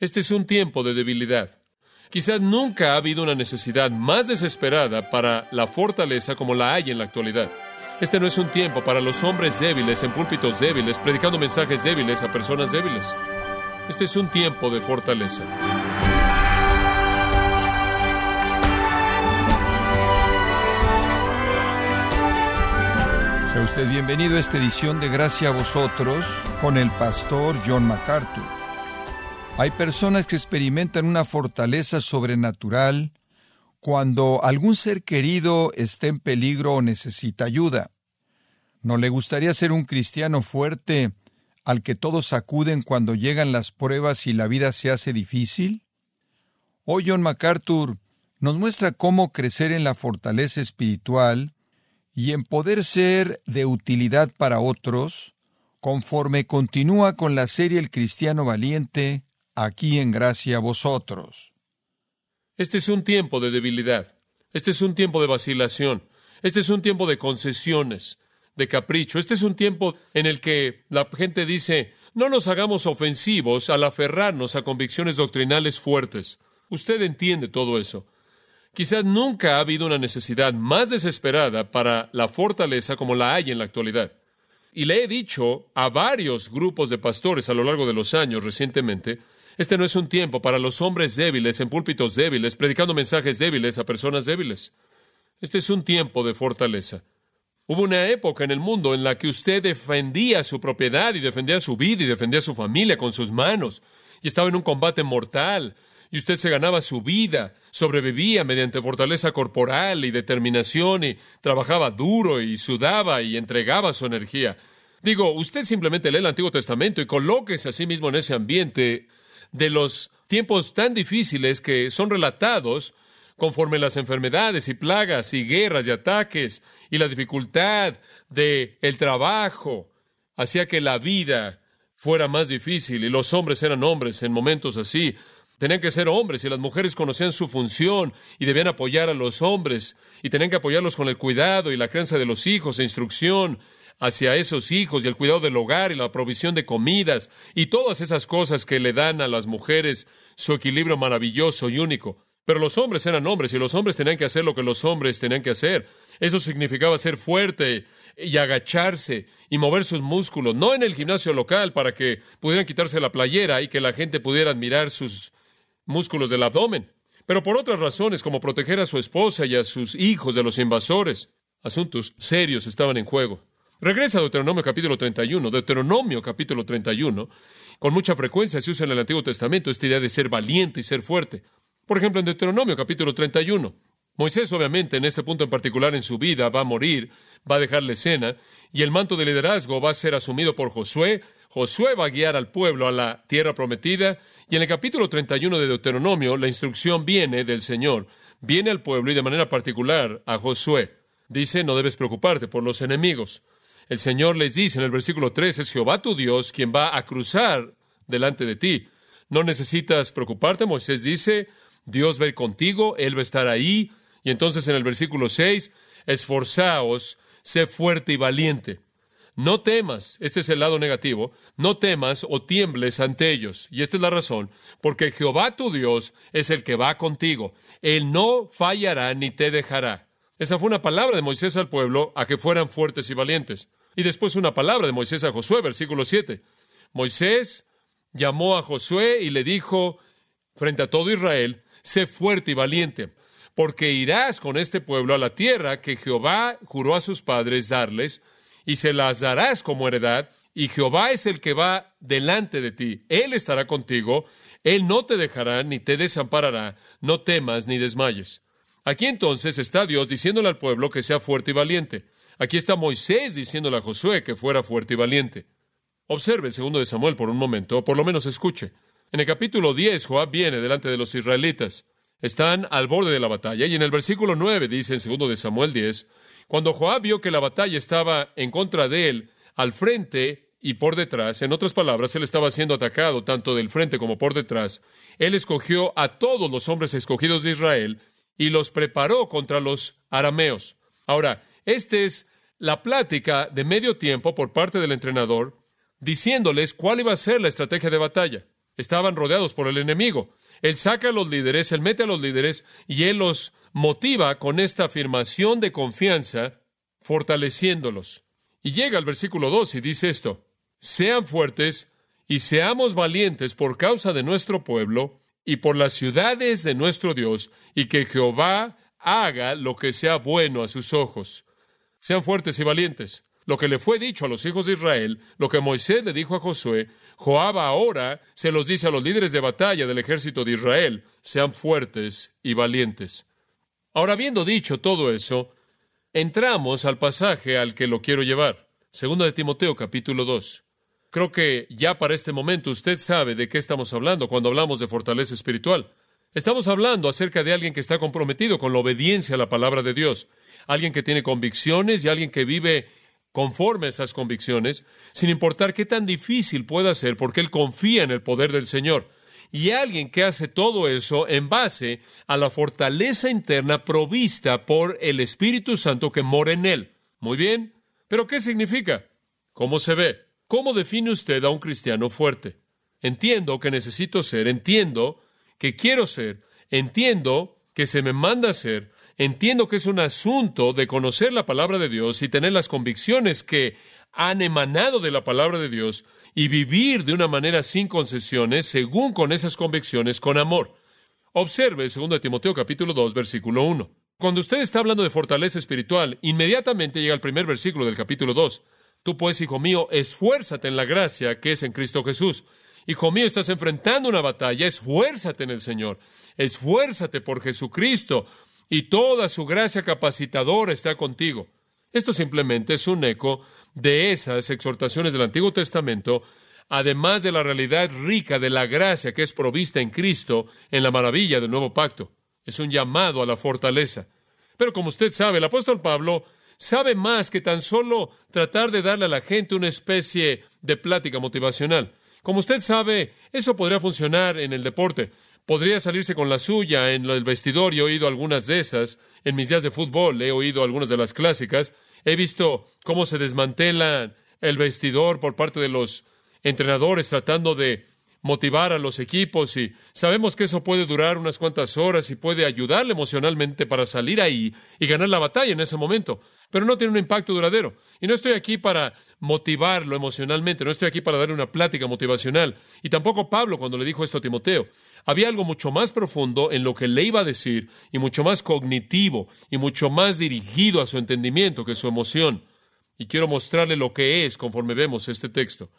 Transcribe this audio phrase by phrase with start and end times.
[0.00, 1.50] Este es un tiempo de debilidad.
[2.08, 6.96] Quizás nunca ha habido una necesidad más desesperada para la fortaleza como la hay en
[6.96, 7.50] la actualidad.
[8.00, 12.22] Este no es un tiempo para los hombres débiles en púlpitos débiles, predicando mensajes débiles
[12.22, 13.14] a personas débiles.
[13.90, 15.42] Este es un tiempo de fortaleza.
[23.52, 26.24] Sea usted bienvenido a esta edición de Gracia a vosotros
[26.62, 28.59] con el pastor John MacArthur.
[29.60, 33.12] Hay personas que experimentan una fortaleza sobrenatural
[33.78, 37.90] cuando algún ser querido está en peligro o necesita ayuda.
[38.80, 41.12] ¿No le gustaría ser un cristiano fuerte
[41.62, 45.84] al que todos acuden cuando llegan las pruebas y la vida se hace difícil?
[46.86, 47.98] Hoy John MacArthur
[48.38, 51.52] nos muestra cómo crecer en la fortaleza espiritual
[52.14, 55.34] y en poder ser de utilidad para otros,
[55.80, 59.22] conforme continúa con la serie El Cristiano Valiente,
[59.64, 61.52] aquí en gracia a vosotros.
[62.56, 64.16] Este es un tiempo de debilidad.
[64.52, 66.08] Este es un tiempo de vacilación.
[66.42, 68.18] Este es un tiempo de concesiones,
[68.56, 69.18] de capricho.
[69.18, 73.84] Este es un tiempo en el que la gente dice, no nos hagamos ofensivos al
[73.84, 76.38] aferrarnos a convicciones doctrinales fuertes.
[76.70, 78.06] Usted entiende todo eso.
[78.72, 83.58] Quizás nunca ha habido una necesidad más desesperada para la fortaleza como la hay en
[83.58, 84.12] la actualidad.
[84.72, 88.44] Y le he dicho a varios grupos de pastores a lo largo de los años
[88.44, 89.18] recientemente,
[89.56, 93.78] este no es un tiempo para los hombres débiles en púlpitos débiles, predicando mensajes débiles
[93.78, 94.72] a personas débiles.
[95.40, 97.02] Este es un tiempo de fortaleza.
[97.66, 101.60] Hubo una época en el mundo en la que usted defendía su propiedad y defendía
[101.60, 103.82] su vida y defendía su familia con sus manos,
[104.22, 105.76] y estaba en un combate mortal,
[106.10, 112.40] y usted se ganaba su vida, sobrevivía mediante fortaleza corporal y determinación y trabajaba duro
[112.40, 114.56] y sudaba y entregaba su energía.
[115.02, 119.06] Digo, usted simplemente lee el Antiguo Testamento y colóquese a sí mismo en ese ambiente
[119.52, 122.94] de los tiempos tan difíciles que son relatados
[123.36, 127.94] conforme las enfermedades y plagas y guerras y ataques y la dificultad
[128.28, 129.90] de el trabajo
[130.36, 131.60] hacía que la vida
[131.96, 135.16] fuera más difícil y los hombres eran hombres en momentos así.
[135.58, 139.42] Tenían que ser hombres y las mujeres conocían su función y debían apoyar a los
[139.42, 142.84] hombres y tenían que apoyarlos con el cuidado y la crianza de los hijos e
[142.84, 143.58] instrucción
[143.98, 148.00] hacia esos hijos y el cuidado del hogar y la provisión de comidas y todas
[148.00, 150.06] esas cosas que le dan a las mujeres
[150.36, 152.24] su equilibrio maravilloso y único.
[152.44, 155.18] Pero los hombres eran hombres y los hombres tenían que hacer lo que los hombres
[155.18, 155.86] tenían que hacer.
[156.18, 157.86] Eso significaba ser fuerte
[158.16, 163.00] y agacharse y mover sus músculos, no en el gimnasio local para que pudieran quitarse
[163.00, 165.32] la playera y que la gente pudiera admirar sus
[165.86, 166.92] músculos del abdomen,
[167.26, 170.58] pero por otras razones como proteger a su esposa y a sus hijos de los
[170.58, 171.30] invasores.
[171.62, 173.44] Asuntos serios estaban en juego.
[173.82, 175.50] Regresa a Deuteronomio capítulo 31.
[175.50, 177.30] Deuteronomio capítulo 31.
[177.78, 180.82] Con mucha frecuencia se usa en el Antiguo Testamento esta idea de ser valiente y
[180.82, 181.44] ser fuerte.
[181.86, 183.74] Por ejemplo, en Deuteronomio capítulo 31.
[184.16, 187.10] Moisés, obviamente, en este punto en particular en su vida, va a morir,
[187.50, 188.36] va a dejar la escena,
[188.70, 192.36] y el manto de liderazgo va a ser asumido por Josué, Josué va a guiar
[192.36, 194.18] al pueblo a la tierra prometida
[194.50, 198.08] y en el capítulo 31 de Deuteronomio la instrucción viene del Señor,
[198.42, 200.98] viene al pueblo y de manera particular a Josué.
[201.28, 203.42] Dice, no debes preocuparte por los enemigos.
[203.90, 207.04] El Señor les dice en el versículo 3, es Jehová tu Dios quien va a
[207.04, 207.74] cruzar
[208.06, 208.86] delante de ti.
[209.28, 211.48] No necesitas preocuparte, Moisés dice,
[211.86, 213.90] Dios va a contigo, Él va a estar ahí.
[214.22, 215.72] Y entonces en el versículo 6,
[216.06, 218.78] esforzaos, sé fuerte y valiente.
[219.34, 223.66] No temas, este es el lado negativo, no temas o tiembles ante ellos.
[223.72, 227.54] Y esta es la razón, porque Jehová tu Dios es el que va contigo.
[227.82, 230.06] Él no fallará ni te dejará.
[230.38, 233.68] Esa fue una palabra de Moisés al pueblo a que fueran fuertes y valientes.
[233.96, 236.42] Y después una palabra de Moisés a Josué, versículo 7.
[236.92, 237.66] Moisés
[238.12, 239.98] llamó a Josué y le dijo,
[240.56, 243.12] frente a todo Israel, sé fuerte y valiente,
[243.54, 248.22] porque irás con este pueblo a la tierra que Jehová juró a sus padres darles,
[248.66, 253.04] y se las darás como heredad, y Jehová es el que va delante de ti.
[253.08, 254.26] Él estará contigo,
[254.64, 258.42] Él no te dejará ni te desamparará, no temas ni desmayes.
[258.84, 262.04] Aquí entonces está Dios diciéndole al pueblo que sea fuerte y valiente.
[262.42, 265.44] Aquí está Moisés diciéndole a Josué que fuera fuerte y valiente.
[266.06, 268.72] Observe segundo de Samuel por un momento, o por lo menos escuche.
[269.12, 271.84] En el capítulo 10, Joab viene delante de los israelitas.
[272.22, 275.36] Están al borde de la batalla, y en el versículo 9 dice en segundo de
[275.36, 276.08] Samuel 10,
[276.48, 280.96] cuando Joab vio que la batalla estaba en contra de él, al frente y por
[280.96, 284.80] detrás, en otras palabras, él estaba siendo atacado tanto del frente como por detrás,
[285.18, 288.00] él escogió a todos los hombres escogidos de Israel
[288.38, 290.78] y los preparó contra los arameos.
[291.06, 292.29] Ahora, esta es
[292.60, 295.56] la plática de medio tiempo por parte del entrenador,
[295.98, 298.46] diciéndoles cuál iba a ser la estrategia de batalla.
[298.76, 300.36] Estaban rodeados por el enemigo.
[300.60, 304.60] Él saca a los líderes, él mete a los líderes y él los motiva con
[304.60, 306.60] esta afirmación de confianza,
[307.00, 308.24] fortaleciéndolos.
[308.62, 310.46] Y llega al versículo 2 y dice esto,
[310.78, 311.88] sean fuertes
[312.28, 317.50] y seamos valientes por causa de nuestro pueblo y por las ciudades de nuestro Dios,
[317.74, 321.46] y que Jehová haga lo que sea bueno a sus ojos.
[322.00, 323.24] Sean fuertes y valientes.
[323.46, 326.36] Lo que le fue dicho a los hijos de Israel, lo que Moisés le dijo
[326.36, 330.52] a Josué, Joab ahora se los dice a los líderes de batalla del ejército de
[330.52, 333.26] Israel, sean fuertes y valientes.
[333.92, 335.52] Ahora, habiendo dicho todo eso,
[336.12, 338.68] entramos al pasaje al que lo quiero llevar.
[338.90, 340.64] Segundo de Timoteo, capítulo 2.
[341.10, 344.86] Creo que ya para este momento usted sabe de qué estamos hablando cuando hablamos de
[344.86, 345.92] fortaleza espiritual.
[346.34, 349.92] Estamos hablando acerca de alguien que está comprometido con la obediencia a la palabra de
[349.92, 350.28] Dios,
[350.66, 352.88] alguien que tiene convicciones y alguien que vive
[353.32, 358.10] conforme a esas convicciones, sin importar qué tan difícil pueda ser, porque él confía en
[358.10, 359.08] el poder del Señor.
[359.52, 365.20] Y alguien que hace todo eso en base a la fortaleza interna provista por el
[365.20, 366.92] Espíritu Santo que mora en él.
[367.18, 367.74] Muy bien,
[368.06, 369.06] pero ¿qué significa?
[369.52, 370.18] ¿Cómo se ve?
[370.46, 372.56] ¿Cómo define usted a un cristiano fuerte?
[373.02, 375.20] Entiendo que necesito ser, entiendo
[375.58, 380.86] que quiero ser, entiendo que se me manda ser, entiendo que es un asunto de
[380.86, 383.76] conocer la palabra de Dios y tener las convicciones que
[384.12, 386.04] han emanado de la palabra de Dios
[386.34, 390.74] y vivir de una manera sin concesiones, según con esas convicciones, con amor.
[391.32, 393.90] Observe 2 Timoteo capítulo 2, versículo 1.
[394.18, 398.62] Cuando usted está hablando de fortaleza espiritual, inmediatamente llega el primer versículo del capítulo 2.
[399.02, 402.44] Tú pues, hijo mío, esfuérzate en la gracia que es en Cristo Jesús.
[402.86, 405.98] Hijo mío, estás enfrentando una batalla, esfuérzate en el Señor,
[406.36, 408.26] esfuérzate por Jesucristo
[408.70, 411.48] y toda su gracia capacitadora está contigo.
[411.92, 413.40] Esto simplemente es un eco
[413.74, 416.22] de esas exhortaciones del Antiguo Testamento,
[416.68, 420.92] además de la realidad rica de la gracia que es provista en Cristo en la
[420.92, 422.12] maravilla del nuevo pacto.
[422.44, 424.06] Es un llamado a la fortaleza.
[424.56, 426.24] Pero como usted sabe, el apóstol Pablo
[426.56, 431.18] sabe más que tan solo tratar de darle a la gente una especie de plática
[431.18, 431.92] motivacional.
[432.22, 435.10] Como usted sabe, eso podría funcionar en el deporte.
[435.46, 438.98] Podría salirse con la suya en el vestidor y he oído algunas de esas.
[439.24, 441.72] En mis días de fútbol he oído algunas de las clásicas.
[442.04, 446.04] He visto cómo se desmantela el vestidor por parte de los
[446.42, 447.86] entrenadores tratando de
[448.22, 452.44] motivar a los equipos y sabemos que eso puede durar unas cuantas horas y puede
[452.44, 456.20] ayudarle emocionalmente para salir ahí y ganar la batalla en ese momento
[456.50, 457.74] pero no tiene un impacto duradero.
[458.00, 462.56] Y no estoy aquí para motivarlo emocionalmente, no estoy aquí para darle una plática motivacional.
[462.82, 464.66] Y tampoco Pablo cuando le dijo esto a Timoteo.
[465.06, 468.42] Había algo mucho más profundo en lo que le iba a decir y mucho más
[468.42, 472.44] cognitivo y mucho más dirigido a su entendimiento que su emoción.
[472.98, 475.70] Y quiero mostrarle lo que es conforme vemos este texto.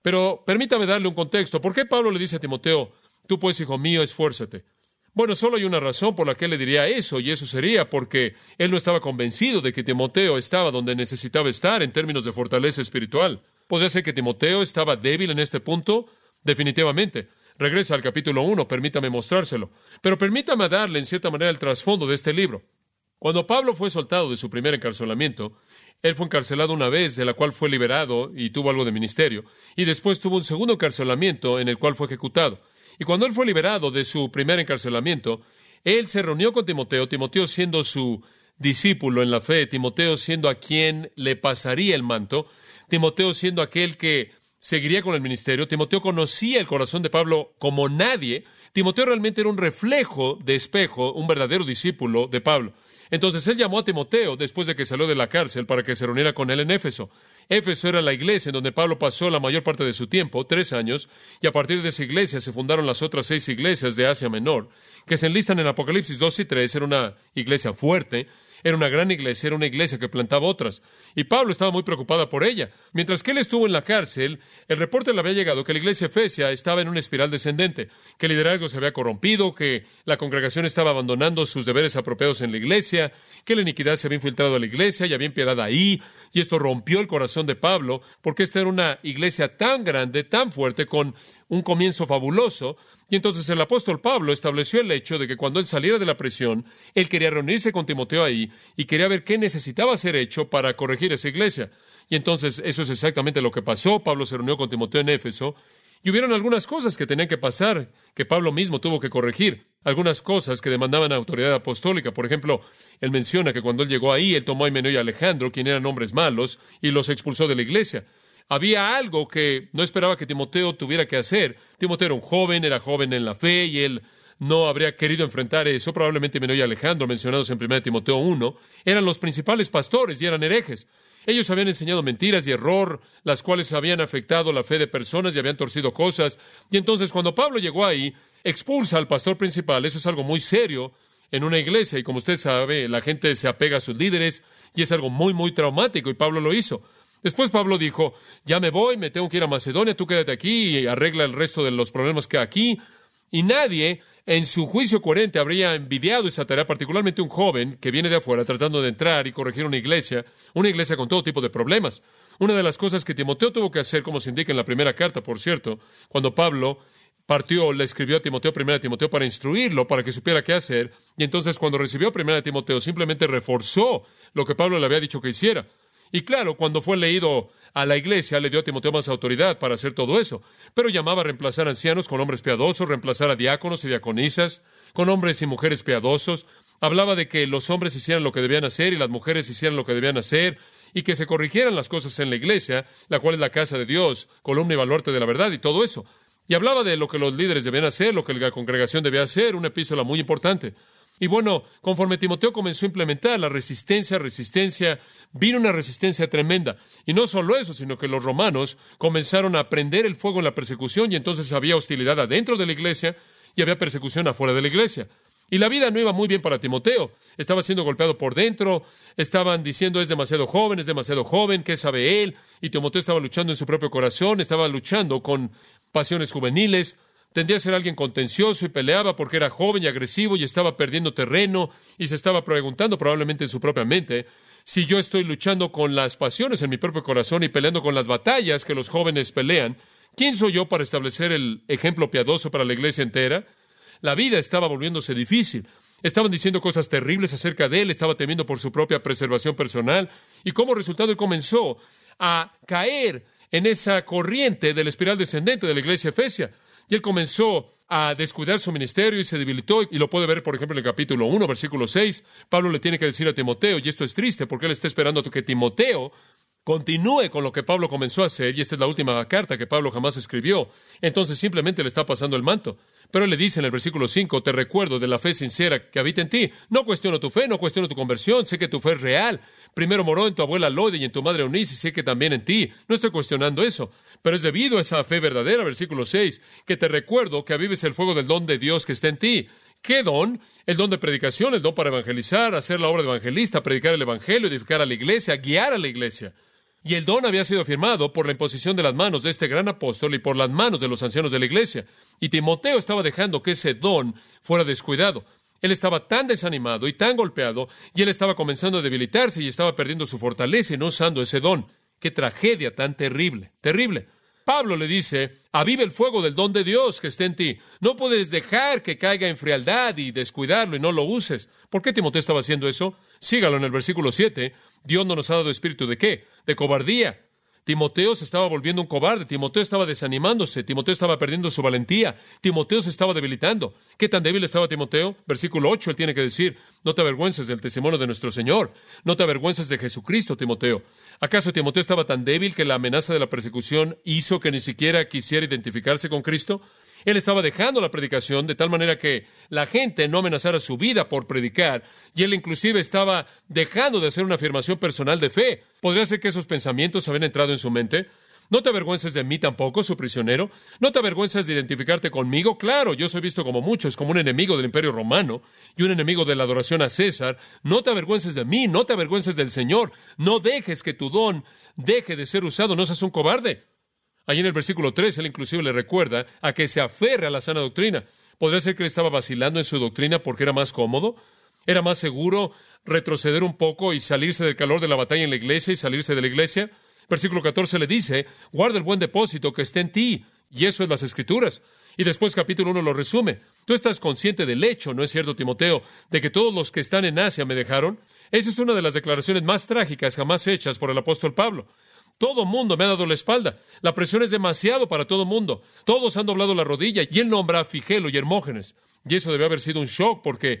[0.00, 1.60] Pero permítame darle un contexto.
[1.60, 2.92] ¿Por qué Pablo le dice a Timoteo,
[3.26, 4.64] tú pues, hijo mío, esfuérzate?
[5.14, 7.90] Bueno, solo hay una razón por la que él le diría eso, y eso sería
[7.90, 12.32] porque él no estaba convencido de que Timoteo estaba donde necesitaba estar en términos de
[12.32, 13.42] fortaleza espiritual.
[13.66, 16.06] ¿Podría ser que Timoteo estaba débil en este punto?
[16.42, 17.28] Definitivamente.
[17.58, 19.70] Regresa al capítulo 1, permítame mostrárselo.
[20.00, 22.62] Pero permítame darle en cierta manera el trasfondo de este libro.
[23.18, 25.58] Cuando Pablo fue soltado de su primer encarcelamiento,
[26.02, 29.44] él fue encarcelado una vez, de la cual fue liberado y tuvo algo de ministerio,
[29.76, 32.60] y después tuvo un segundo encarcelamiento en el cual fue ejecutado.
[32.98, 35.42] Y cuando él fue liberado de su primer encarcelamiento,
[35.84, 38.22] él se reunió con Timoteo, Timoteo siendo su
[38.58, 42.46] discípulo en la fe, Timoteo siendo a quien le pasaría el manto,
[42.88, 47.88] Timoteo siendo aquel que seguiría con el ministerio, Timoteo conocía el corazón de Pablo como
[47.88, 52.72] nadie, Timoteo realmente era un reflejo de espejo, un verdadero discípulo de Pablo.
[53.10, 56.06] Entonces él llamó a Timoteo después de que salió de la cárcel para que se
[56.06, 57.10] reuniera con él en Éfeso.
[57.48, 60.72] Éfeso era la iglesia en donde Pablo pasó la mayor parte de su tiempo, tres
[60.72, 61.08] años,
[61.40, 64.68] y a partir de esa iglesia se fundaron las otras seis iglesias de Asia Menor,
[65.06, 66.74] que se enlistan en Apocalipsis 2 y 3.
[66.74, 68.26] Era una iglesia fuerte,
[68.62, 70.82] era una gran iglesia, era una iglesia que plantaba otras.
[71.14, 72.70] Y Pablo estaba muy preocupada por ella.
[72.92, 76.06] Mientras que él estuvo en la cárcel, el reporte le había llegado que la iglesia
[76.06, 77.88] efesia estaba en una espiral descendente,
[78.18, 82.52] que el liderazgo se había corrompido, que la congregación estaba abandonando sus deberes apropiados en
[82.52, 83.12] la iglesia,
[83.44, 86.02] que la iniquidad se había infiltrado a la iglesia y había impiedad ahí.
[86.32, 90.52] Y esto rompió el corazón de Pablo, porque esta era una iglesia tan grande, tan
[90.52, 91.14] fuerte, con
[91.48, 92.76] un comienzo fabuloso,
[93.12, 96.16] y entonces el apóstol Pablo estableció el hecho de que cuando él saliera de la
[96.16, 96.64] prisión,
[96.94, 101.12] él quería reunirse con Timoteo ahí y quería ver qué necesitaba ser hecho para corregir
[101.12, 101.70] esa iglesia.
[102.08, 104.02] Y entonces eso es exactamente lo que pasó.
[104.02, 105.54] Pablo se reunió con Timoteo en Éfeso
[106.02, 110.22] y hubieron algunas cosas que tenían que pasar, que Pablo mismo tuvo que corregir, algunas
[110.22, 112.12] cosas que demandaban autoridad apostólica.
[112.12, 112.62] Por ejemplo,
[113.02, 115.84] él menciona que cuando él llegó ahí, él tomó a Himeneo y Alejandro, quienes eran
[115.84, 118.06] hombres malos, y los expulsó de la iglesia.
[118.48, 121.56] Había algo que no esperaba que Timoteo tuviera que hacer.
[121.78, 124.02] Timoteo era un joven, era joven en la fe y él
[124.38, 125.92] no habría querido enfrentar eso.
[125.92, 130.42] Probablemente Menor y Alejandro, mencionados en 1 Timoteo 1, eran los principales pastores y eran
[130.42, 130.86] herejes.
[131.24, 135.38] Ellos habían enseñado mentiras y error, las cuales habían afectado la fe de personas y
[135.38, 136.38] habían torcido cosas.
[136.70, 139.84] Y entonces cuando Pablo llegó ahí, expulsa al pastor principal.
[139.84, 140.92] Eso es algo muy serio
[141.30, 144.42] en una iglesia y como usted sabe, la gente se apega a sus líderes
[144.74, 146.82] y es algo muy, muy traumático y Pablo lo hizo.
[147.22, 148.14] Después Pablo dijo,
[148.44, 151.32] ya me voy, me tengo que ir a Macedonia, tú quédate aquí y arregla el
[151.32, 152.78] resto de los problemas que hay aquí.
[153.30, 158.08] Y nadie en su juicio coherente habría envidiado esa tarea, particularmente un joven que viene
[158.08, 160.24] de afuera tratando de entrar y corregir una iglesia,
[160.54, 162.02] una iglesia con todo tipo de problemas.
[162.38, 164.94] Una de las cosas que Timoteo tuvo que hacer, como se indica en la primera
[164.94, 166.78] carta, por cierto, cuando Pablo
[167.26, 170.92] partió, le escribió a Timoteo, primera Timoteo, para instruirlo, para que supiera qué hacer.
[171.16, 174.02] Y entonces cuando recibió primera Timoteo, simplemente reforzó
[174.34, 175.66] lo que Pablo le había dicho que hiciera.
[176.12, 179.74] Y claro, cuando fue leído a la iglesia, le dio a Timoteo más autoridad para
[179.74, 180.42] hacer todo eso.
[180.74, 185.40] Pero llamaba a reemplazar ancianos con hombres piadosos, reemplazar a diáconos y diaconisas, con hombres
[185.40, 186.46] y mujeres piadosos.
[186.80, 189.86] Hablaba de que los hombres hicieran lo que debían hacer y las mujeres hicieran lo
[189.86, 190.58] que debían hacer
[190.92, 193.86] y que se corrigieran las cosas en la iglesia, la cual es la casa de
[193.86, 196.04] Dios, columna y baluarte de la verdad y todo eso.
[196.46, 199.56] Y hablaba de lo que los líderes debían hacer, lo que la congregación debía hacer,
[199.56, 200.74] una epístola muy importante.
[201.22, 204.98] Y bueno, conforme Timoteo comenzó a implementar la resistencia, resistencia,
[205.30, 206.78] vino una resistencia tremenda.
[207.06, 210.56] Y no solo eso, sino que los romanos comenzaron a prender el fuego en la
[210.56, 213.16] persecución y entonces había hostilidad adentro de la iglesia
[213.54, 215.06] y había persecución afuera de la iglesia.
[215.48, 217.12] Y la vida no iba muy bien para Timoteo.
[217.36, 218.82] Estaba siendo golpeado por dentro,
[219.16, 222.34] estaban diciendo es demasiado joven, es demasiado joven, ¿qué sabe él?
[222.60, 225.52] Y Timoteo estaba luchando en su propio corazón, estaba luchando con
[225.92, 226.96] pasiones juveniles,
[227.32, 231.14] tendía a ser alguien contencioso y peleaba porque era joven y agresivo y estaba perdiendo
[231.14, 234.26] terreno y se estaba preguntando probablemente en su propia mente
[234.64, 238.06] si yo estoy luchando con las pasiones en mi propio corazón y peleando con las
[238.06, 239.76] batallas que los jóvenes pelean,
[240.16, 243.46] ¿quién soy yo para establecer el ejemplo piadoso para la iglesia entera?
[244.00, 245.66] La vida estaba volviéndose difícil.
[246.02, 250.10] Estaban diciendo cosas terribles acerca de él, estaba temiendo por su propia preservación personal,
[250.42, 251.78] y como resultado él comenzó
[252.18, 256.50] a caer en esa corriente de la espiral descendente de la iglesia efesia.
[256.92, 260.54] Y él comenzó a descuidar su ministerio y se debilitó, y lo puede ver, por
[260.54, 262.22] ejemplo, en el capítulo 1, versículo 6.
[262.50, 265.22] Pablo le tiene que decir a Timoteo, y esto es triste porque él está esperando
[265.22, 266.12] que Timoteo
[266.64, 269.66] continúe con lo que Pablo comenzó a hacer, y esta es la última carta que
[269.66, 270.68] Pablo jamás escribió.
[271.00, 272.76] Entonces simplemente le está pasando el manto.
[273.12, 276.22] Pero le dice en el versículo 5, te recuerdo de la fe sincera que habita
[276.22, 276.50] en ti.
[276.70, 279.38] No cuestiono tu fe, no cuestiono tu conversión, sé que tu fe es real.
[279.74, 282.32] Primero moró en tu abuela Lode y en tu madre Eunice, y sé que también
[282.32, 282.72] en ti.
[282.88, 283.90] No estoy cuestionando eso.
[284.22, 287.92] Pero es debido a esa fe verdadera, versículo 6, que te recuerdo que avives el
[287.92, 289.46] fuego del don de Dios que está en ti.
[289.82, 290.40] ¿Qué don?
[290.64, 294.00] El don de predicación, el don para evangelizar, hacer la obra de evangelista, predicar el
[294.00, 296.32] evangelio, edificar a la iglesia, guiar a la iglesia.
[296.84, 299.68] Y el don había sido firmado por la imposición de las manos de este gran
[299.68, 301.86] apóstol y por las manos de los ancianos de la iglesia.
[302.18, 305.24] Y Timoteo estaba dejando que ese don fuera descuidado.
[305.60, 309.76] Él estaba tan desanimado y tan golpeado, y él estaba comenzando a debilitarse y estaba
[309.76, 311.66] perdiendo su fortaleza y no usando ese don.
[312.00, 314.08] Qué tragedia tan terrible, terrible.
[314.44, 317.58] Pablo le dice, avive el fuego del don de Dios que esté en ti.
[317.78, 321.48] No puedes dejar que caiga en frialdad y descuidarlo y no lo uses.
[321.70, 322.96] ¿Por qué Timoteo estaba haciendo eso?
[323.20, 324.52] Sígalo en el versículo 7.
[324.84, 326.26] Dios no nos ha dado espíritu de qué?
[326.46, 327.20] De cobardía.
[327.64, 332.82] Timoteo se estaba volviendo un cobarde, Timoteo estaba desanimándose, Timoteo estaba perdiendo su valentía, Timoteo
[332.82, 333.74] se estaba debilitando.
[333.96, 335.14] ¿Qué tan débil estaba Timoteo?
[335.26, 338.72] Versículo 8, él tiene que decir, no te avergüences del testimonio de nuestro Señor,
[339.04, 340.82] no te avergüences de Jesucristo, Timoteo.
[341.20, 345.08] ¿Acaso Timoteo estaba tan débil que la amenaza de la persecución hizo que ni siquiera
[345.08, 346.62] quisiera identificarse con Cristo?
[347.04, 351.08] Él estaba dejando la predicación de tal manera que la gente no amenazara su vida
[351.08, 351.82] por predicar,
[352.14, 355.62] y él inclusive estaba dejando de hacer una afirmación personal de fe.
[355.80, 358.08] ¿Podría ser que esos pensamientos habían entrado en su mente?
[358.52, 360.50] No te avergüences de mí tampoco, su prisionero.
[360.78, 362.58] No te avergüences de identificarte conmigo.
[362.58, 365.40] Claro, yo soy visto como muchos, como un enemigo del imperio romano
[365.74, 367.38] y un enemigo de la adoración a César.
[367.62, 369.92] No te avergüences de mí, no te avergüences del Señor.
[370.18, 373.71] No dejes que tu don deje de ser usado, no seas un cobarde.
[374.26, 377.40] Allí en el versículo 3, él inclusive le recuerda a que se aferre a la
[377.40, 378.04] sana doctrina.
[378.38, 381.16] ¿Podría ser que él estaba vacilando en su doctrina porque era más cómodo?
[381.66, 382.52] ¿Era más seguro
[382.84, 386.14] retroceder un poco y salirse del calor de la batalla en la iglesia y salirse
[386.14, 386.70] de la iglesia?
[387.08, 390.24] Versículo 14 le dice, guarda el buen depósito que esté en ti.
[390.50, 391.62] Y eso es las escrituras.
[391.96, 393.40] Y después capítulo 1 lo resume.
[393.64, 397.04] Tú estás consciente del hecho, ¿no es cierto, Timoteo, de que todos los que están
[397.04, 398.00] en Asia me dejaron?
[398.30, 401.66] Esa es una de las declaraciones más trágicas jamás hechas por el apóstol Pablo.
[402.18, 403.58] Todo mundo me ha dado la espalda.
[403.80, 405.62] La presión es demasiado para todo mundo.
[405.84, 408.76] Todos han doblado la rodilla y él nombra a Figelo y Hermógenes.
[409.08, 410.60] Y eso debe haber sido un shock porque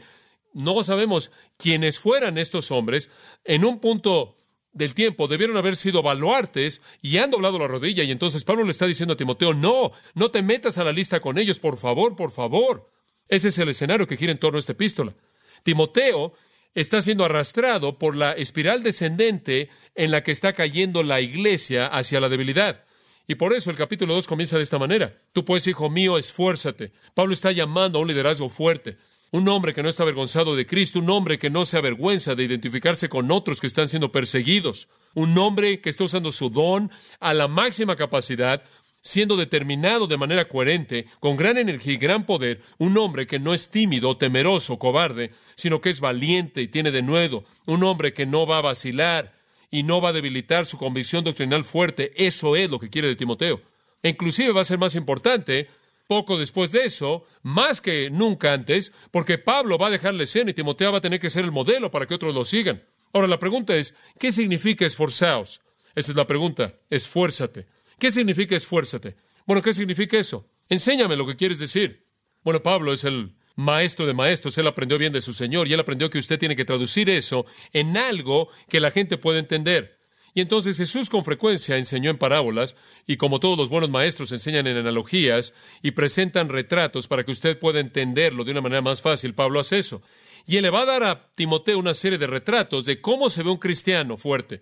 [0.52, 3.10] no sabemos quiénes fueran estos hombres.
[3.44, 4.36] En un punto
[4.72, 8.02] del tiempo debieron haber sido baluartes y han doblado la rodilla.
[8.04, 11.20] Y entonces Pablo le está diciendo a Timoteo, no, no te metas a la lista
[11.20, 12.90] con ellos, por favor, por favor.
[13.28, 15.14] Ese es el escenario que gira en torno a esta epístola.
[15.62, 16.32] Timoteo
[16.74, 22.20] está siendo arrastrado por la espiral descendente en la que está cayendo la iglesia hacia
[22.20, 22.84] la debilidad.
[23.26, 25.20] Y por eso el capítulo 2 comienza de esta manera.
[25.32, 26.92] Tú pues, hijo mío, esfuérzate.
[27.14, 28.96] Pablo está llamando a un liderazgo fuerte.
[29.30, 32.44] Un hombre que no está avergonzado de Cristo, un hombre que no se avergüenza de
[32.44, 37.32] identificarse con otros que están siendo perseguidos, un hombre que está usando su don a
[37.32, 38.62] la máxima capacidad,
[39.02, 43.52] siendo determinado de manera coherente, con gran energía y gran poder, un hombre que no
[43.52, 48.46] es tímido, temeroso, cobarde, sino que es valiente y tiene denuedo, un hombre que no
[48.46, 49.34] va a vacilar
[49.70, 52.12] y no va a debilitar su convicción doctrinal fuerte.
[52.16, 53.60] Eso es lo que quiere de Timoteo.
[54.02, 55.68] E inclusive va a ser más importante
[56.06, 60.52] poco después de eso, más que nunca antes, porque Pablo va a dejar la y
[60.52, 62.82] Timoteo va a tener que ser el modelo para que otros lo sigan.
[63.12, 65.60] Ahora, la pregunta es, ¿qué significa esforzaos?
[65.94, 67.66] Esa es la pregunta, esfuérzate.
[68.02, 69.14] ¿Qué significa esfuérzate?
[69.46, 70.50] Bueno, ¿qué significa eso?
[70.68, 72.08] Enséñame lo que quieres decir.
[72.42, 75.78] Bueno, Pablo es el maestro de maestros, él aprendió bien de su Señor y él
[75.78, 80.00] aprendió que usted tiene que traducir eso en algo que la gente pueda entender.
[80.34, 82.74] Y entonces Jesús con frecuencia enseñó en parábolas,
[83.06, 87.56] y como todos los buenos maestros enseñan en analogías y presentan retratos para que usted
[87.60, 90.02] pueda entenderlo de una manera más fácil, Pablo hace eso.
[90.44, 93.44] Y él le va a dar a Timoteo una serie de retratos de cómo se
[93.44, 94.60] ve un cristiano fuerte.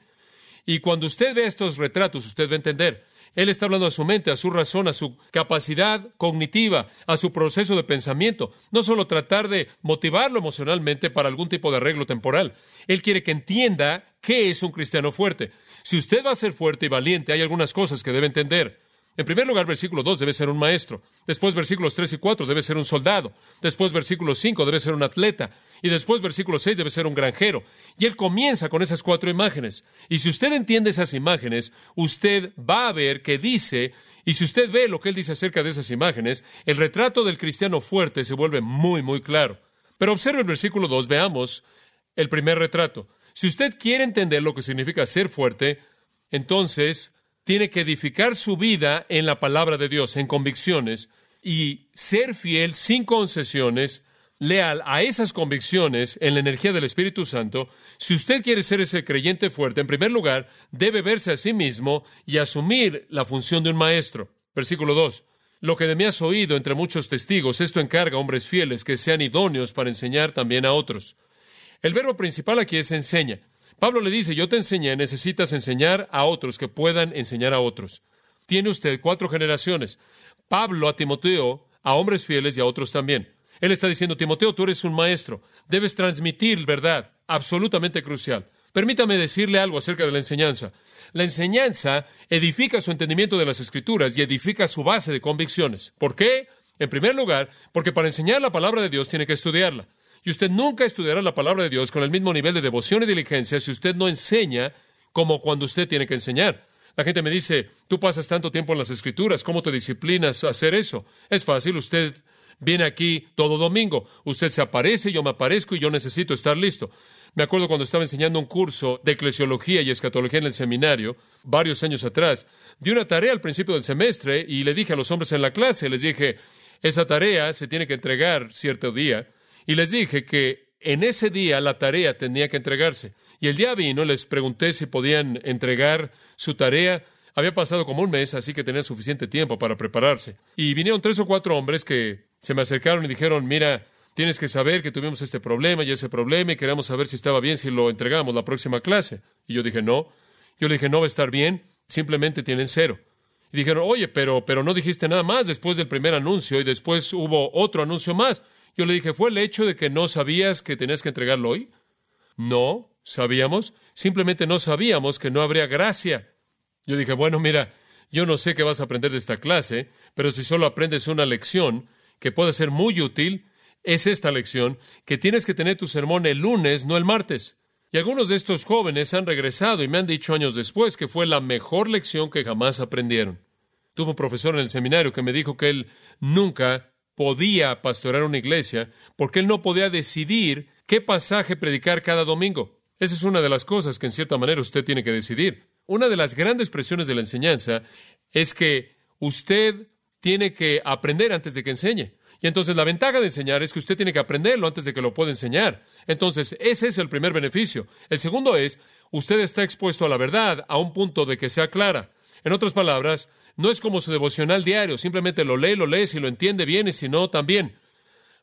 [0.66, 3.08] Y cuando usted ve estos retratos, usted va a entender.
[3.36, 7.32] Él está hablando a su mente, a su razón, a su capacidad cognitiva, a su
[7.32, 8.52] proceso de pensamiento.
[8.72, 12.54] No solo tratar de motivarlo emocionalmente para algún tipo de arreglo temporal.
[12.86, 15.52] Él quiere que entienda qué es un cristiano fuerte.
[15.82, 18.80] Si usted va a ser fuerte y valiente, hay algunas cosas que debe entender.
[19.20, 21.02] En primer lugar, versículo 2 debe ser un maestro.
[21.26, 23.34] Después, versículos 3 y 4 debe ser un soldado.
[23.60, 25.50] Después, versículo 5 debe ser un atleta.
[25.82, 27.62] Y después, versículo 6 debe ser un granjero.
[27.98, 29.84] Y él comienza con esas cuatro imágenes.
[30.08, 33.92] Y si usted entiende esas imágenes, usted va a ver que dice,
[34.24, 37.36] y si usted ve lo que él dice acerca de esas imágenes, el retrato del
[37.36, 39.60] cristiano fuerte se vuelve muy, muy claro.
[39.98, 41.62] Pero observe el versículo 2, veamos
[42.16, 43.06] el primer retrato.
[43.34, 45.78] Si usted quiere entender lo que significa ser fuerte,
[46.30, 47.12] entonces
[47.44, 51.10] tiene que edificar su vida en la palabra de Dios, en convicciones,
[51.42, 54.04] y ser fiel sin concesiones,
[54.38, 57.68] leal a esas convicciones en la energía del Espíritu Santo.
[57.98, 62.04] Si usted quiere ser ese creyente fuerte, en primer lugar, debe verse a sí mismo
[62.26, 64.28] y asumir la función de un maestro.
[64.54, 65.24] Versículo 2.
[65.60, 68.96] Lo que de mí has oído entre muchos testigos, esto encarga a hombres fieles que
[68.96, 71.16] sean idóneos para enseñar también a otros.
[71.82, 73.40] El verbo principal aquí es enseña.
[73.80, 78.02] Pablo le dice, yo te enseñé, necesitas enseñar a otros que puedan enseñar a otros.
[78.44, 79.98] Tiene usted cuatro generaciones.
[80.48, 83.34] Pablo a Timoteo, a hombres fieles y a otros también.
[83.60, 88.48] Él está diciendo, Timoteo, tú eres un maestro, debes transmitir verdad, absolutamente crucial.
[88.72, 90.72] Permítame decirle algo acerca de la enseñanza.
[91.12, 95.92] La enseñanza edifica su entendimiento de las escrituras y edifica su base de convicciones.
[95.98, 96.48] ¿Por qué?
[96.78, 99.88] En primer lugar, porque para enseñar la palabra de Dios tiene que estudiarla.
[100.22, 103.06] Y usted nunca estudiará la palabra de Dios con el mismo nivel de devoción y
[103.06, 104.72] diligencia si usted no enseña
[105.12, 106.68] como cuando usted tiene que enseñar.
[106.96, 110.50] La gente me dice, tú pasas tanto tiempo en las escrituras, ¿cómo te disciplinas a
[110.50, 111.06] hacer eso?
[111.30, 112.14] Es fácil, usted
[112.58, 116.90] viene aquí todo domingo, usted se aparece, yo me aparezco y yo necesito estar listo.
[117.34, 121.82] Me acuerdo cuando estaba enseñando un curso de eclesiología y escatología en el seminario, varios
[121.82, 122.46] años atrás,
[122.80, 125.52] di una tarea al principio del semestre y le dije a los hombres en la
[125.52, 126.36] clase, les dije,
[126.82, 129.28] esa tarea se tiene que entregar cierto día,
[129.70, 133.12] y les dije que en ese día la tarea tenía que entregarse.
[133.38, 137.04] Y el día vino, les pregunté si podían entregar su tarea.
[137.36, 140.34] Había pasado como un mes, así que tenían suficiente tiempo para prepararse.
[140.56, 144.48] Y vinieron tres o cuatro hombres que se me acercaron y dijeron, mira, tienes que
[144.48, 147.70] saber que tuvimos este problema y ese problema y queremos saber si estaba bien si
[147.70, 149.20] lo entregamos la próxima clase.
[149.46, 150.08] Y yo dije, no.
[150.58, 152.98] Yo le dije, no va a estar bien, simplemente tienen cero.
[153.52, 157.12] Y dijeron, oye, pero, pero no dijiste nada más después del primer anuncio y después
[157.12, 158.42] hubo otro anuncio más.
[158.76, 161.70] Yo le dije, ¿fue el hecho de que no sabías que tenías que entregarlo hoy?
[162.36, 163.74] No, sabíamos.
[163.92, 166.32] Simplemente no sabíamos que no habría gracia.
[166.86, 167.74] Yo dije, bueno, mira,
[168.10, 171.26] yo no sé qué vas a aprender de esta clase, pero si solo aprendes una
[171.26, 173.46] lección que puede ser muy útil,
[173.82, 177.56] es esta lección, que tienes que tener tu sermón el lunes, no el martes.
[177.92, 181.26] Y algunos de estos jóvenes han regresado y me han dicho años después que fue
[181.26, 183.40] la mejor lección que jamás aprendieron.
[183.94, 185.88] Tuve un profesor en el seminario que me dijo que él
[186.20, 192.80] nunca podía pastorear una iglesia porque él no podía decidir qué pasaje predicar cada domingo.
[192.98, 195.68] Esa es una de las cosas que en cierta manera usted tiene que decidir.
[195.84, 197.82] Una de las grandes presiones de la enseñanza
[198.32, 199.88] es que usted
[200.20, 202.14] tiene que aprender antes de que enseñe.
[202.40, 205.02] Y entonces la ventaja de enseñar es que usted tiene que aprenderlo antes de que
[205.02, 205.84] lo pueda enseñar.
[206.06, 207.86] Entonces, ese es el primer beneficio.
[208.08, 208.78] El segundo es,
[209.10, 212.12] usted está expuesto a la verdad a un punto de que sea clara.
[212.44, 213.28] En otras palabras,
[213.60, 216.88] no es como su devocional diario, simplemente lo lee, lo lee, si lo entiende bien
[216.88, 217.76] y si no, también.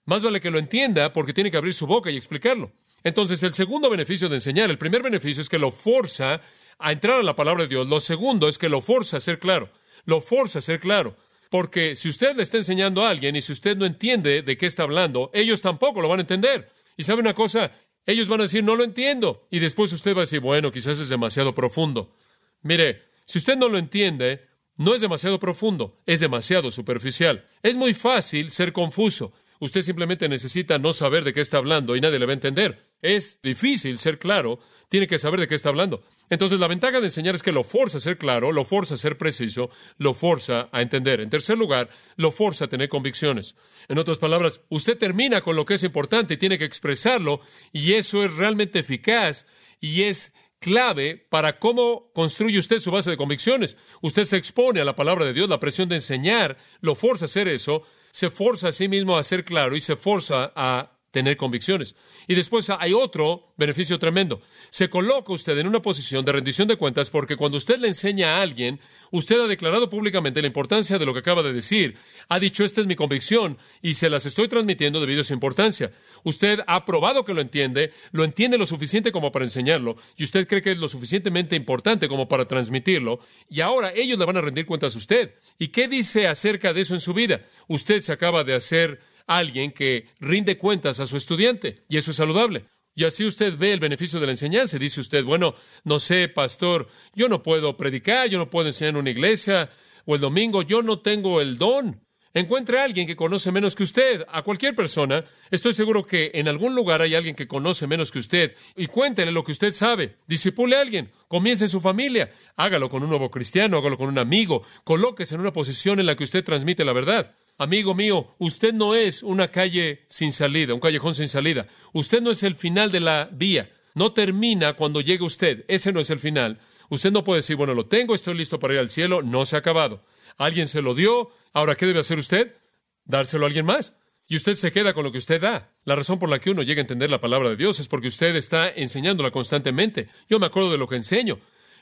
[0.05, 2.71] Más vale que lo entienda porque tiene que abrir su boca y explicarlo.
[3.03, 6.41] Entonces, el segundo beneficio de enseñar, el primer beneficio es que lo forza
[6.79, 7.87] a entrar a la palabra de Dios.
[7.87, 9.69] Lo segundo es que lo forza a ser claro.
[10.05, 11.15] Lo forza a ser claro.
[11.49, 14.65] Porque si usted le está enseñando a alguien y si usted no entiende de qué
[14.65, 16.69] está hablando, ellos tampoco lo van a entender.
[16.97, 17.71] Y sabe una cosa,
[18.05, 19.47] ellos van a decir, no lo entiendo.
[19.51, 22.13] Y después usted va a decir, bueno, quizás es demasiado profundo.
[22.61, 24.47] Mire, si usted no lo entiende,
[24.77, 27.47] no es demasiado profundo, es demasiado superficial.
[27.63, 29.33] Es muy fácil ser confuso.
[29.59, 32.91] Usted simplemente necesita no saber de qué está hablando y nadie le va a entender.
[33.01, 36.03] Es difícil ser claro, tiene que saber de qué está hablando.
[36.29, 38.97] Entonces, la ventaja de enseñar es que lo forza a ser claro, lo forza a
[38.97, 41.21] ser preciso, lo forza a entender.
[41.21, 43.55] En tercer lugar, lo forza a tener convicciones.
[43.87, 47.93] En otras palabras, usted termina con lo que es importante y tiene que expresarlo, y
[47.93, 49.47] eso es realmente eficaz
[49.79, 53.77] y es clave para cómo construye usted su base de convicciones.
[54.01, 57.27] Usted se expone a la palabra de Dios, la presión de enseñar lo forza a
[57.27, 61.37] hacer eso, se forza a sí mismo a ser claro y se forza a tener
[61.37, 61.95] convicciones.
[62.27, 64.41] Y después hay otro beneficio tremendo.
[64.69, 68.37] Se coloca usted en una posición de rendición de cuentas porque cuando usted le enseña
[68.37, 68.79] a alguien,
[69.11, 71.97] usted ha declarado públicamente la importancia de lo que acaba de decir.
[72.29, 75.91] Ha dicho, esta es mi convicción y se las estoy transmitiendo debido a su importancia.
[76.23, 80.47] Usted ha probado que lo entiende, lo entiende lo suficiente como para enseñarlo y usted
[80.47, 84.41] cree que es lo suficientemente importante como para transmitirlo y ahora ellos le van a
[84.41, 85.35] rendir cuentas a usted.
[85.57, 87.41] ¿Y qué dice acerca de eso en su vida?
[87.67, 92.17] Usted se acaba de hacer alguien que rinde cuentas a su estudiante, y eso es
[92.17, 92.65] saludable.
[92.95, 94.79] Y así usted ve el beneficio de la enseñanza.
[94.79, 98.97] Dice usted, bueno, no sé, pastor, yo no puedo predicar, yo no puedo enseñar en
[98.97, 99.69] una iglesia,
[100.05, 102.01] o el domingo, yo no tengo el don.
[102.33, 105.23] Encuentre a alguien que conoce menos que usted, a cualquier persona.
[105.49, 109.31] Estoy seguro que en algún lugar hay alguien que conoce menos que usted y cuéntele
[109.31, 110.17] lo que usted sabe.
[110.27, 114.19] Disipule a alguien, comience en su familia, hágalo con un nuevo cristiano, hágalo con un
[114.19, 117.35] amigo, colóquese en una posición en la que usted transmite la verdad.
[117.59, 121.65] Amigo mío, usted no es una calle sin salida, un callejón sin salida.
[121.91, 123.71] Usted no es el final de la vía.
[123.95, 125.65] No termina cuando llegue usted.
[125.67, 126.59] Ese no es el final.
[126.89, 129.23] Usted no puede decir, bueno, lo tengo, estoy listo para ir al cielo.
[129.23, 130.03] No se ha acabado.
[130.37, 131.31] Alguien se lo dio.
[131.51, 132.55] Ahora, ¿qué debe hacer usted?
[133.05, 133.93] Dárselo a alguien más.
[134.27, 135.71] Y usted se queda con lo que usted da.
[135.83, 138.09] La razón por la que uno llega a entender la palabra de Dios es porque
[138.09, 140.09] usted está enseñándola constantemente.
[140.29, 141.39] Yo me acuerdo de lo que enseño.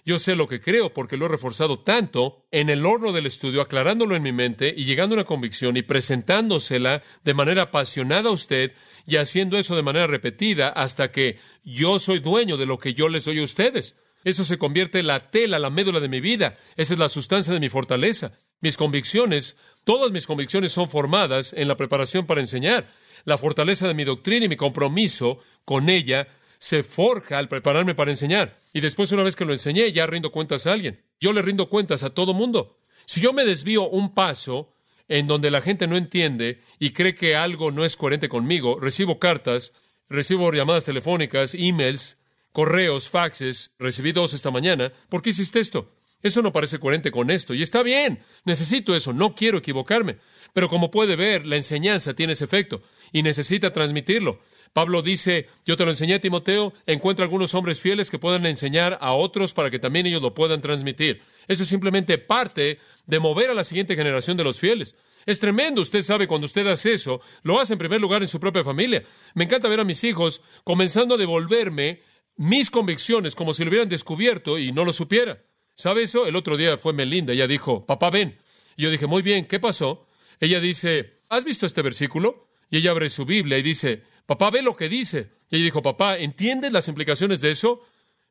[0.07, 3.59] Yo sé lo que creo porque lo he reforzado tanto en el horno del estudio,
[3.59, 8.33] aclarándolo en mi mente y llegando a una convicción y presentándosela de manera apasionada a
[8.33, 8.73] usted
[9.07, 13.09] y haciendo eso de manera repetida hasta que yo soy dueño de lo que yo
[13.09, 13.95] les doy a ustedes.
[14.23, 16.59] Eso se convierte en la tela, la médula de mi vida.
[16.77, 18.33] Esa es la sustancia de mi fortaleza.
[18.61, 22.91] Mis convicciones, todas mis convicciones son formadas en la preparación para enseñar.
[23.23, 26.27] La fortaleza de mi doctrina y mi compromiso con ella
[26.59, 28.64] se forja al prepararme para enseñar.
[28.75, 31.01] Y después, una vez que lo enseñé, ya rindo cuentas a alguien.
[31.21, 32.77] Yo le rindo cuentas a todo mundo.
[33.05, 34.73] Si yo me desvío un paso
[35.07, 39.17] en donde la gente no entiende y cree que algo no es coherente conmigo, recibo
[39.17, 39.71] cartas,
[40.09, 42.17] recibo llamadas telefónicas, emails,
[42.51, 44.91] correos, faxes, recibí dos esta mañana.
[45.07, 45.93] ¿Por qué hiciste esto?
[46.21, 47.53] Eso no parece coherente con esto.
[47.53, 50.17] Y está bien, necesito eso, no quiero equivocarme.
[50.51, 52.81] Pero como puede ver, la enseñanza tiene ese efecto
[53.13, 54.41] y necesita transmitirlo.
[54.75, 59.13] Pablo dice, yo te lo enseñé, Timoteo, encuentra algunos hombres fieles que puedan enseñar a
[59.13, 61.21] otros para que también ellos lo puedan transmitir.
[61.47, 64.97] Eso es simplemente parte de mover a la siguiente generación de los fieles.
[65.25, 68.37] Es tremendo, usted sabe, cuando usted hace eso, lo hace en primer lugar en su
[68.37, 69.01] propia familia.
[69.33, 72.01] Me encanta ver a mis hijos comenzando a devolverme
[72.35, 75.41] mis convicciones como si lo hubieran descubierto y no lo supiera.
[75.75, 76.27] ¿Sabe eso?
[76.27, 78.39] El otro día fue Melinda, ella dijo, papá, ven.
[78.75, 80.05] Y yo dije, muy bien, ¿qué pasó?
[80.41, 82.49] Ella dice, ¿has visto este versículo?
[82.69, 85.29] Y ella abre su Biblia y dice, Papá, ve lo que dice.
[85.49, 87.81] Y ella dijo, papá, ¿entiendes las implicaciones de eso?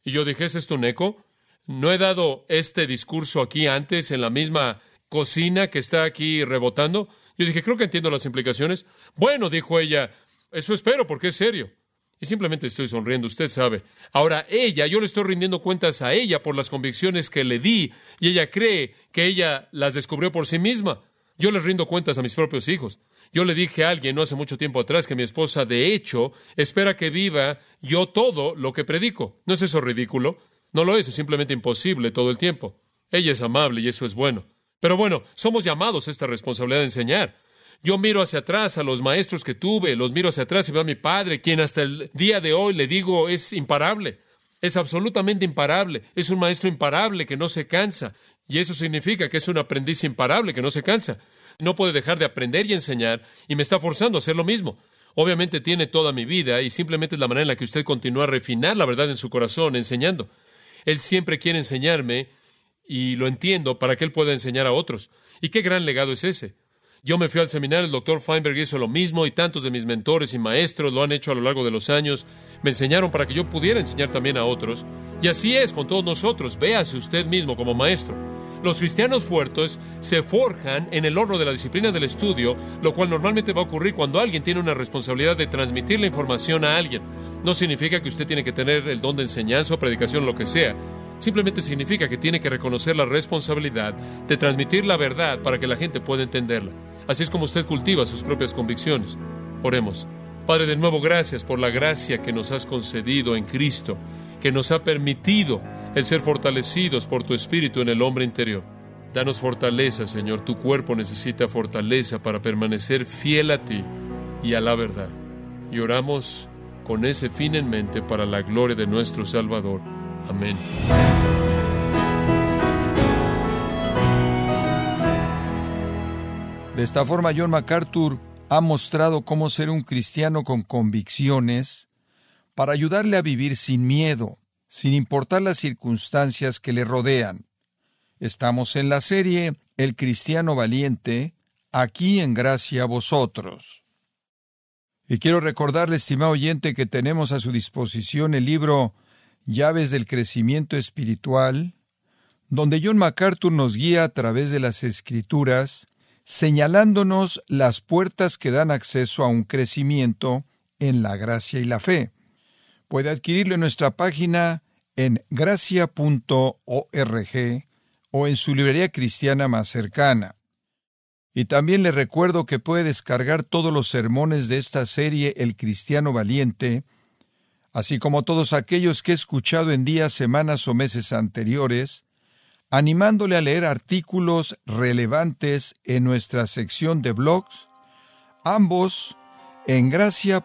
[0.05, 1.25] Y yo dije, ¿es esto un eco?
[1.67, 7.09] ¿No he dado este discurso aquí antes en la misma cocina que está aquí rebotando?
[7.39, 8.87] Yo dije, creo que entiendo las implicaciones.
[9.15, 10.13] Bueno, dijo ella,
[10.53, 11.71] eso espero porque es serio.
[12.21, 13.83] Y simplemente estoy sonriendo, usted sabe.
[14.13, 17.93] Ahora ella, yo le estoy rindiendo cuentas a ella por las convicciones que le di
[18.21, 21.03] y ella cree que ella las descubrió por sí misma.
[21.37, 23.01] Yo les rindo cuentas a mis propios hijos.
[23.35, 26.33] Yo le dije a alguien no hace mucho tiempo atrás que mi esposa, de hecho,
[26.55, 29.43] espera que viva yo todo lo que predico.
[29.45, 30.39] ¿No es eso ridículo?
[30.73, 32.81] No lo es, es simplemente imposible todo el tiempo.
[33.11, 34.47] Ella es amable y eso es bueno.
[34.79, 37.37] Pero bueno, somos llamados a esta responsabilidad de enseñar.
[37.83, 40.83] Yo miro hacia atrás a los maestros que tuve, los miro hacia atrás y veo
[40.83, 44.21] a mi padre, quien hasta el día de hoy le digo es imparable.
[44.61, 46.03] Es absolutamente imparable.
[46.15, 48.15] Es un maestro imparable que no se cansa.
[48.47, 51.19] Y eso significa que es un aprendiz imparable que no se cansa
[51.59, 54.79] no puede dejar de aprender y enseñar y me está forzando a hacer lo mismo.
[55.15, 58.25] Obviamente tiene toda mi vida y simplemente es la manera en la que usted continúa
[58.25, 60.29] a refinar la verdad en su corazón enseñando.
[60.85, 62.29] Él siempre quiere enseñarme
[62.87, 65.11] y lo entiendo para que Él pueda enseñar a otros.
[65.41, 66.55] ¿Y qué gran legado es ese?
[67.03, 69.85] Yo me fui al seminario, el doctor Feinberg hizo lo mismo y tantos de mis
[69.85, 72.25] mentores y maestros lo han hecho a lo largo de los años.
[72.63, 74.87] Me enseñaron para que yo pudiera enseñar también a otros.
[75.21, 76.59] Y así es con todos nosotros.
[76.59, 78.17] Véase usted mismo como maestro.
[78.65, 83.11] Los cristianos fuertes se forjan en el horno de la disciplina del estudio, lo cual
[83.11, 87.03] normalmente va a ocurrir cuando alguien tiene una responsabilidad de transmitir la información a alguien.
[87.45, 90.47] No significa que usted tiene que tener el don de enseñanza o predicación, lo que
[90.47, 90.75] sea.
[91.19, 93.93] Simplemente significa que tiene que reconocer la responsabilidad
[94.27, 96.73] de transmitir la verdad para que la gente pueda entenderla.
[97.07, 99.19] Así es como usted cultiva sus propias convicciones.
[99.63, 100.07] Oremos.
[100.47, 103.99] Padre, de nuevo, gracias por la gracia que nos has concedido en Cristo,
[104.41, 105.61] que nos ha permitido
[105.95, 108.63] el ser fortalecidos por tu Espíritu en el hombre interior.
[109.13, 110.41] Danos fortaleza, Señor.
[110.41, 113.85] Tu cuerpo necesita fortaleza para permanecer fiel a ti
[114.43, 115.09] y a la verdad.
[115.71, 116.49] Y oramos
[116.85, 119.81] con ese fin en mente para la gloria de nuestro Salvador.
[120.29, 120.57] Amén.
[126.77, 128.19] De esta forma, John MacArthur
[128.49, 131.89] ha mostrado cómo ser un cristiano con convicciones
[132.55, 134.39] para ayudarle a vivir sin miedo,
[134.69, 137.47] sin importar las circunstancias que le rodean.
[138.21, 141.35] Estamos en la serie El cristiano valiente,
[141.73, 143.83] aquí en gracia a vosotros.
[145.09, 148.95] Y quiero recordarle, estimado oyente, que tenemos a su disposición el libro
[149.45, 151.75] Llaves del Crecimiento Espiritual,
[152.49, 155.89] donde John MacArthur nos guía a través de las Escrituras
[156.25, 160.45] señalándonos las puertas que dan acceso a un crecimiento
[160.79, 162.13] en la gracia y la fe.
[162.89, 164.63] Puede adquirirlo en nuestra página
[164.97, 166.59] en gracia.org
[168.11, 170.37] o en su librería cristiana más cercana.
[171.35, 176.13] Y también le recuerdo que puede descargar todos los sermones de esta serie El Cristiano
[176.13, 176.85] Valiente,
[177.73, 182.05] así como todos aquellos que he escuchado en días, semanas o meses anteriores,
[182.71, 187.69] animándole a leer artículos relevantes en nuestra sección de blogs,
[188.45, 189.17] ambos
[189.67, 190.45] en gracia.org.